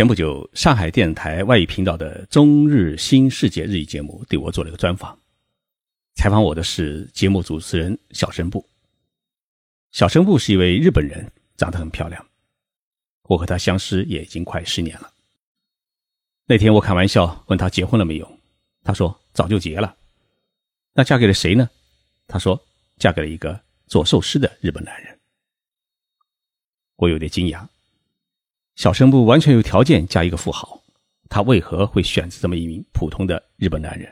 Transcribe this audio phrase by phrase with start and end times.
[0.00, 5.14] 前不久，上海电视台外语频道的《中日新世界》日语节目对我做了一个专访。
[6.14, 8.66] 采访我的是节目主持人小声部。
[9.92, 12.26] 小声部是一位日本人，长得很漂亮。
[13.24, 15.12] 我和他相识也已经快十年了。
[16.46, 18.38] 那天我开玩笑问他结婚了没有，
[18.82, 19.94] 他说早就结了。
[20.94, 21.68] 那嫁给了谁呢？
[22.26, 22.58] 他说
[22.96, 25.20] 嫁给了一个做寿司的日本男人。
[26.96, 27.68] 我有点惊讶。
[28.80, 30.80] 小声部完全有条件嫁一个富豪，
[31.28, 34.10] 他为何会选择这么一名普通的日本男人？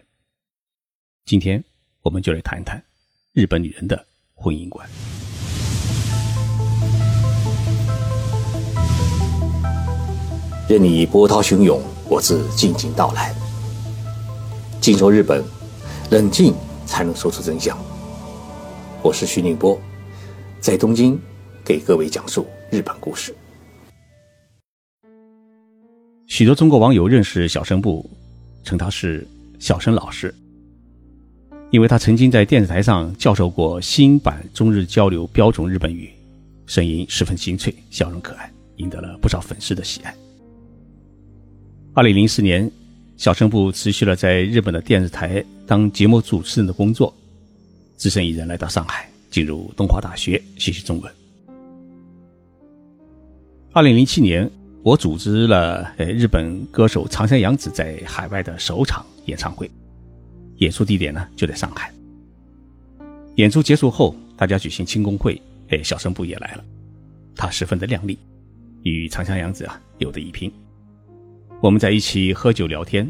[1.25, 1.65] 今天
[2.03, 2.85] 我们就来谈谈
[3.33, 4.87] 日本女人的婚姻观。
[10.69, 13.35] 任你波涛汹涌，我自静静到来。
[14.83, 15.43] 静说日本，
[16.11, 16.55] 冷静
[16.85, 17.75] 才能说出真相。
[19.03, 19.81] 我是徐宁波，
[20.61, 21.19] 在东京
[21.65, 23.35] 给各位讲述日本故事。
[26.39, 28.09] 许多中国网友认识小声部，
[28.63, 29.27] 称他是
[29.59, 30.33] 小声老师，
[31.73, 36.09] 因为他曾经在电视台上教授过新版中日交流标准日本语，
[36.65, 40.15] 声音十分清脆，笑容可爱，赢得了不少粉丝的喜爱。
[41.93, 42.71] 二零零四年，
[43.17, 47.13] 小声部辞去了在日本的电视台当节目主持人的工作，
[47.97, 51.13] 只身一人来到上海，进入东华大学学习中文。
[53.73, 54.49] 二零零七年。
[54.85, 59.69] 我组织了呃日本歌手长山洋子在海外的首场演唱会，
[60.59, 61.93] 演出地点呢就在上海。
[63.35, 66.65] 演出结束后，大家举行庆功会，哎，小生部也来了，
[67.35, 68.17] 他十分的靓丽，
[68.85, 70.51] 与长山洋子啊有的一拼。
[71.61, 73.09] 我们在一起喝酒聊天，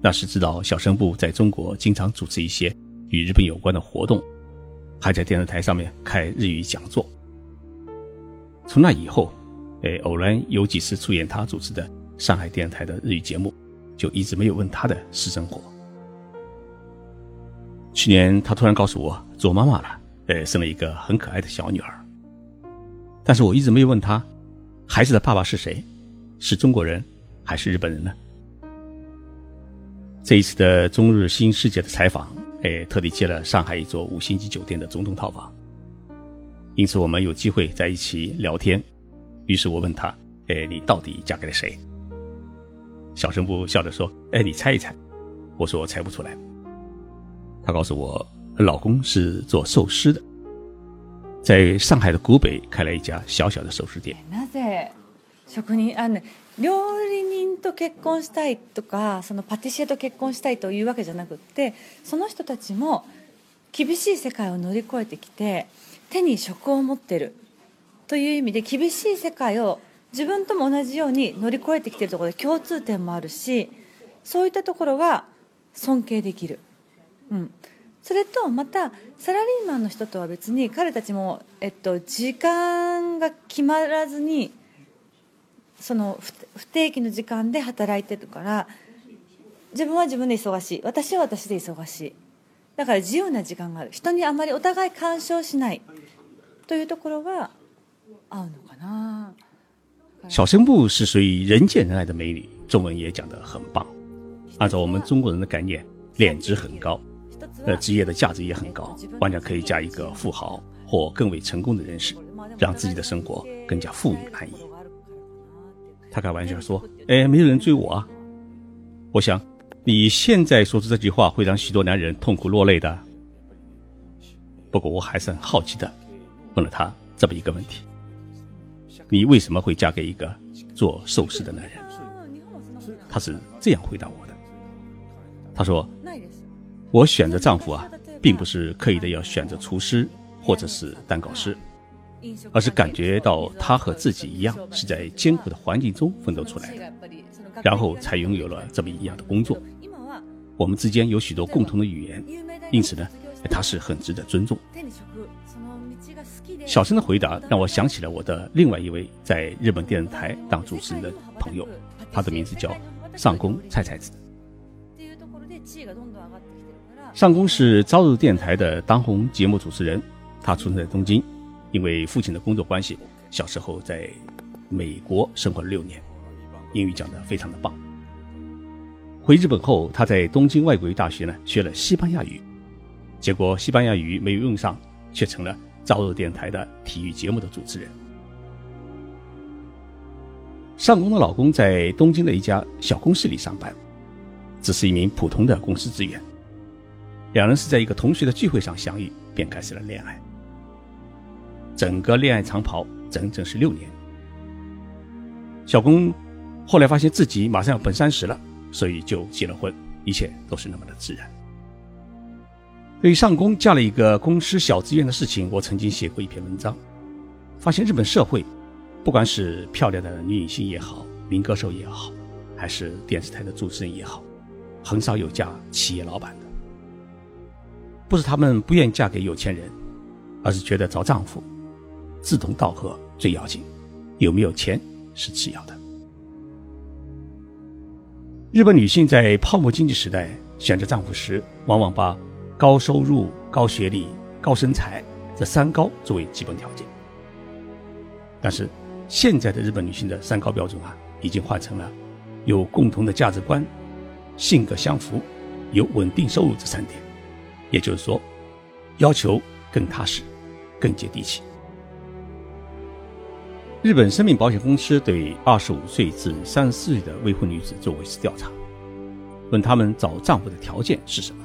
[0.00, 2.74] 那时知道小生部在中国经常组织一些
[3.10, 4.20] 与日本有关的活动，
[4.98, 7.06] 还在电视台上面开日语讲座。
[8.66, 9.30] 从那以后。
[9.82, 11.88] 哎，偶然有几次出演他主持的
[12.18, 13.52] 上海电视台的日语节目，
[13.96, 15.60] 就一直没有问他的私生活。
[17.92, 21.98] 去年他突然告诉我做妈妈了，呃，生了一个很可爱的小女儿。
[23.24, 24.24] 但是我一直没有问他，
[24.86, 25.82] 孩子的爸爸是谁，
[26.38, 27.04] 是中国人
[27.44, 28.12] 还是日本人呢？
[30.24, 35.52] 这一次的中日新世界的采访，哎，特地接了上海一座五星级酒店的总统套房，
[36.76, 38.82] 因此我们有机会在一起聊天。
[39.51, 40.13] 于是我问他：“
[40.47, 41.77] 哎，你到底嫁给了谁？”
[43.15, 44.93] 小生部笑着说：“哎，你猜一猜。”
[45.57, 46.37] 我说：“我猜不出来。”
[47.65, 48.25] 他告诉我，
[48.57, 50.21] 老公是做寿司的，
[51.43, 54.15] 在上海的古北开了一家小小的寿司店。
[54.31, 54.89] なぜ
[55.47, 56.21] 職人あの
[56.59, 56.73] 料
[57.05, 61.73] 理人と結婚したいとか、そのパティシエと結婚したいというわけじゃなくて、
[62.03, 63.05] その人たちも
[63.71, 65.67] 厳しい世界を乗り越えてきて、
[66.09, 67.35] 手に職を持ってる。
[68.12, 69.80] という意味で厳しい世界を
[70.12, 73.70] 自分とも同じように乗り越えてきているところで共通点もあるし
[74.22, 75.24] そういったところが
[75.72, 76.58] 尊敬できる、
[77.30, 77.54] うん、
[78.02, 84.52] それとまたサラリーマンの人とは別に彼たちも、えっと、時間が決まらずに
[85.80, 86.20] その
[86.54, 88.68] 不定期の時間で働いてるから
[89.72, 90.80] 自分は自分で忙しい。
[90.84, 92.14] 私は私で忙しい。
[92.76, 93.90] だから自由な時間がある。
[93.90, 95.80] 人にあまりお互い干渉しない。
[96.66, 97.50] というところは
[100.28, 103.86] 小生部是属于人见人爱的美女，中文也讲得很棒。
[104.58, 105.84] 按照我们中国人的概念，
[106.16, 107.00] 脸值很高，
[107.66, 112.14] 呃，职业的价值也很高，完全可以嫁一个富豪或更为成功的人士，
[112.58, 114.52] 让自己的生活更加富裕安逸。
[116.10, 118.08] 他开玩笑说：“哎，没有人追我啊！”
[119.10, 119.40] 我想，
[119.82, 122.98] 你现在说出这句话会让许多男人痛苦落泪的。
[124.70, 125.92] 不过我还是很好奇的，
[126.54, 127.82] 问了他这么一个问题。
[129.12, 130.34] 你为什么会嫁给一个
[130.74, 131.72] 做寿司的男人？
[133.10, 134.32] 他是这样回答我的。
[135.54, 135.86] 他说
[136.90, 137.86] ：“我选择丈夫啊，
[138.22, 140.08] 并不是刻意的要选择厨师
[140.40, 141.54] 或者是蛋糕师，
[142.52, 146.92] 而是感觉到他和自己一样是在艰苦的环境中奋斗出来的，
[147.62, 149.60] 然后才拥有了这么一样的工作。
[150.56, 152.24] 我们之间有许多共同的语言，
[152.70, 153.06] 因此呢，
[153.50, 154.56] 他是很值得尊重。”
[156.66, 161.66] 小生的回答让我想起了我的另外一位在日本电视台当主持人的朋友，
[162.12, 162.74] 他的名字叫
[163.16, 164.12] 上宫菜菜子。
[167.12, 170.00] 上宫是朝日电台的当红节目主持人，
[170.40, 171.22] 他出生在东京，
[171.70, 172.98] 因为父亲的工作关系，
[173.30, 174.08] 小时候在
[174.68, 176.00] 美国生活了六年，
[176.72, 177.74] 英语讲得非常的棒。
[179.22, 182.40] 回日本后，他在东京外国语大学呢学了西班牙语，
[183.22, 184.76] 结果西班牙语没有用上，
[185.14, 185.56] 却成了。
[185.84, 187.90] 朝日电台的体育节目的主持人，
[190.76, 193.74] 上宫的老公在东京的一家小公司里上班，
[194.62, 196.22] 只是一名普通的公司职员。
[197.32, 200.20] 两人是在一个同学的聚会上相遇，便开始了恋爱。
[201.76, 203.90] 整个恋爱长跑整整是六年。
[205.66, 206.14] 小宫
[206.64, 208.40] 后来发现自己马上要奔三十了，
[208.70, 209.74] 所以就结了婚，
[210.04, 211.28] 一切都是那么的自然。
[213.02, 216.76] 对于上宫嫁了一个公司小职员的事情，我曾经写过一篇文章，
[217.58, 218.44] 发现日本社会。
[219.02, 222.12] 不管是漂亮的女影星也好，民歌手也好，
[222.56, 224.22] 还是电视台的主持人也好，
[224.84, 226.46] 很少有嫁企业老板的。
[228.08, 229.68] 不是他们不愿嫁给有钱人，
[230.44, 231.42] 而是觉得找丈夫
[232.22, 233.62] 志同道合最要紧，
[234.18, 234.80] 有没有钱
[235.12, 235.76] 是次要的。
[238.52, 242.16] 日本女性在泡沫经济时代选择丈夫时，往往把
[242.62, 244.06] 高收入、高学历、
[244.40, 245.02] 高身材
[245.36, 246.86] 这三高作为基本条件，
[248.40, 248.68] 但是。
[249.08, 251.90] 现在的日本女性的三高标准啊，已经换成了
[252.46, 253.62] 有共同的价值观、
[254.38, 255.20] 性格相符、
[255.72, 256.98] 有稳定收入这三点。
[257.70, 258.18] 也就是说，
[258.98, 259.38] 要求
[259.70, 260.22] 更踏实、
[260.80, 261.42] 更接地气。
[263.82, 268.50] 日本生命保险公司对二十五岁至三十四岁的未婚女子做过一次调查，
[269.50, 271.44] 问他们找丈夫的条件是什么。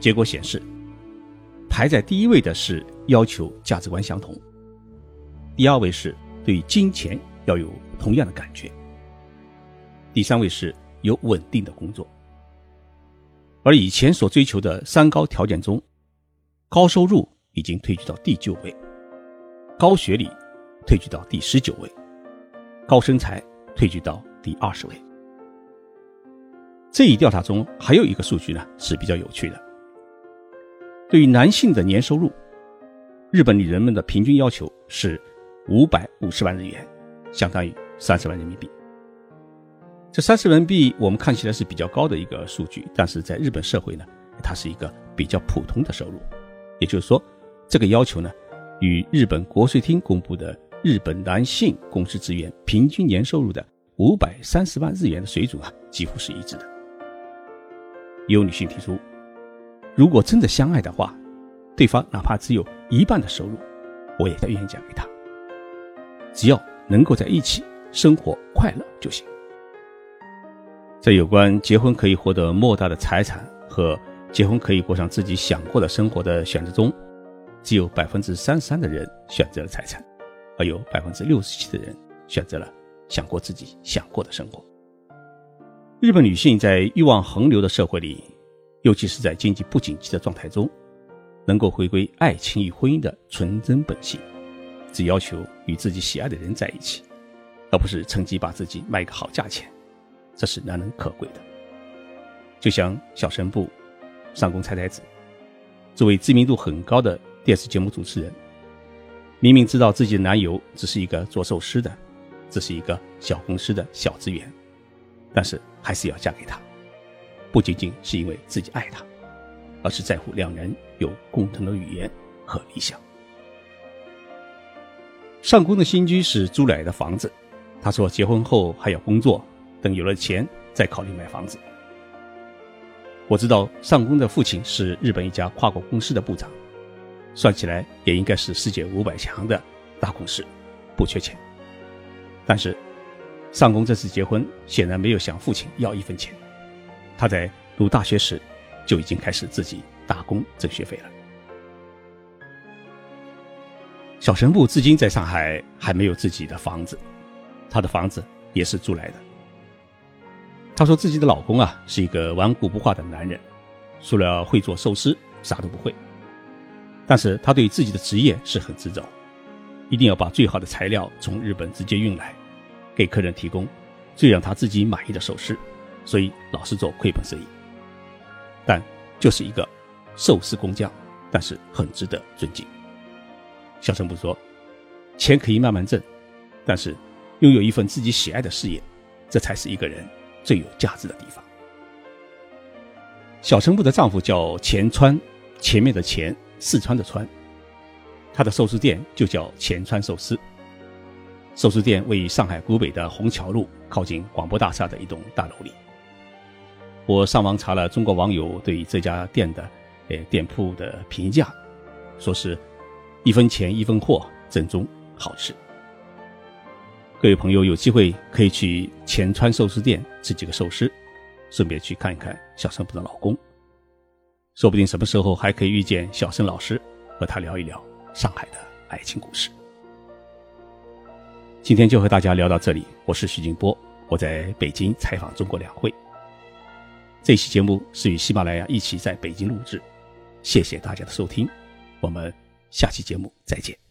[0.00, 0.62] 结果显示，
[1.68, 4.34] 排在第一位的是要求价值观相同。
[5.56, 6.14] 第二位是
[6.44, 7.68] 对金钱要有
[7.98, 8.70] 同样的感觉，
[10.12, 12.06] 第三位是有稳定的工作。
[13.64, 15.82] 而以前所追求的三高条件中，
[16.68, 18.74] 高收入已经退居到第九位，
[19.78, 20.30] 高学历
[20.86, 21.92] 退居到第十九位，
[22.86, 23.42] 高身材
[23.74, 24.94] 退居到第二十位。
[26.90, 29.60] 这一调查中还有一个数据呢是比较有趣的，
[31.10, 32.30] 对于男性的年收入，
[33.30, 35.20] 日本女人们的平均要求是。
[35.70, 36.82] 五百五十万日元，
[37.30, 38.70] 相当于三十万人民币。
[40.10, 44.02] 这三十万人民币我们看起来是比较高的一个数据，但是在日本社会呢，
[44.42, 46.18] 它是一个比较普通的收入。
[46.80, 47.22] 也就是说，
[47.66, 48.32] 这个要求呢，
[48.80, 53.62] 与日本国税厅公布的日本男性公司职员平均年收入的
[53.96, 56.66] 五百三十万日元的水准啊，几乎是一致的。
[58.26, 58.98] 有女性提出，
[59.98, 61.12] 如果真的相爱的话，
[61.76, 63.58] 对方哪怕只有一半的收入，
[64.16, 65.04] 我也愿意嫁给他。
[66.32, 69.26] 只要能够在一起生活快乐就行。
[71.00, 73.98] 在有关结婚可以获得莫大的财产和
[74.30, 76.92] 结婚可以过上自己想过的生活的选择中，
[77.64, 80.00] 只有百分之三十三的人选择了财产，
[80.58, 81.92] 而有百分之六十七的人
[82.28, 82.72] 选择了
[83.08, 84.64] 想过自己想过的生活。
[85.98, 88.22] 日本女性在欲望横流的社会里，
[88.88, 90.66] 尤其是在经济不景气的状态中，
[91.44, 94.18] 能够回归爱情与婚姻的纯真本性。
[94.94, 97.02] 只要求与自己喜爱的人在一起，
[97.70, 99.70] 而不是趁机把自己卖个好价钱，
[100.34, 101.40] 这是难能可贵的。
[102.58, 103.68] 就像小神部
[104.32, 105.02] 上宫菜菜子，
[105.94, 108.32] 作为知名度很高的电视节目主持人，
[109.38, 111.94] 明明知道自己的男友只是一个做寿司的，
[112.48, 114.50] 只是一个小公司的小职员，
[115.34, 116.58] 但是还是要嫁给他，
[117.52, 119.04] 不仅仅是因为自己爱他，
[119.82, 122.10] 而是在乎两人有共同的语言
[122.44, 122.98] 和理想。
[125.40, 127.30] 上宫的新居是租来的房子，
[127.80, 129.44] 他说结婚后还要工作，
[129.80, 131.56] 等有了钱再考虑买房子。
[133.28, 136.50] 我知道上宫的父亲是日本一家跨国公司的部长，
[137.34, 139.62] 算起来也应该是世界五百强的
[140.00, 140.44] 大公司，
[140.96, 141.36] 不缺钱。
[142.44, 142.76] 但是
[143.52, 146.34] 上宫这次结婚显然没有向父亲要一分钱，
[147.18, 148.40] 他在读大学时
[148.86, 151.04] 就已经开始自己打工挣学费了。
[154.20, 156.98] 小神部至今在上海还没有自己的房子，
[157.68, 159.14] 他的房子也是租来的。
[160.76, 163.38] 他说自己的老公啊是一个顽固不化的男人，
[164.00, 165.92] 除了会做寿司啥都不会。
[167.06, 169.02] 但是他对自己的职业是很执着，
[169.88, 172.34] 一定要把最好的材料从日本直接运来，
[172.94, 173.66] 给客人提供
[174.14, 175.56] 最让他自己满意的寿司，
[176.08, 177.44] 所以老是做亏本生意。
[178.64, 178.82] 但
[179.20, 179.68] 就是一个
[180.16, 180.90] 寿司工匠，
[181.30, 182.66] 但是很值得尊敬。
[183.82, 184.36] 小陈不说，
[185.18, 186.00] 钱可以慢慢挣，
[186.64, 186.96] 但是
[187.40, 188.82] 拥有一份自己喜爱的事业，
[189.28, 190.02] 这才是一个人
[190.42, 191.44] 最有价值的地方。
[193.42, 195.20] 小陈部的丈夫叫钱川，
[195.60, 197.28] 前面的钱，四川的川，
[198.32, 200.38] 他的寿司店就叫钱川寿司。
[201.54, 205.70] 寿司店位于上海古北的虹桥路，靠近广播大厦的一栋大楼里。
[207.08, 209.66] 我上网查了中国网友对这家店的，
[210.08, 211.50] 呃，店铺的评价，
[212.18, 212.56] 说是。
[213.24, 214.86] 一分钱一分货，正宗
[215.16, 215.52] 好吃。
[217.20, 220.90] 各位朋友有机会可以去前川寿司店吃几个寿司，
[221.50, 223.36] 顺便去看一看小生的老公，
[224.54, 226.80] 说不定什么时候还可以遇见小生老师，
[227.18, 227.82] 和他聊一聊
[228.14, 229.50] 上海的爱情故事。
[231.62, 233.76] 今天就和大家聊到这里，我是徐静波，
[234.08, 235.92] 我在北京采访中国两会。
[237.22, 239.80] 这期节目是与喜马拉雅一起在北京录制，
[240.42, 241.48] 谢谢大家的收听，
[242.00, 242.32] 我们
[242.70, 243.87] 下期节目再见。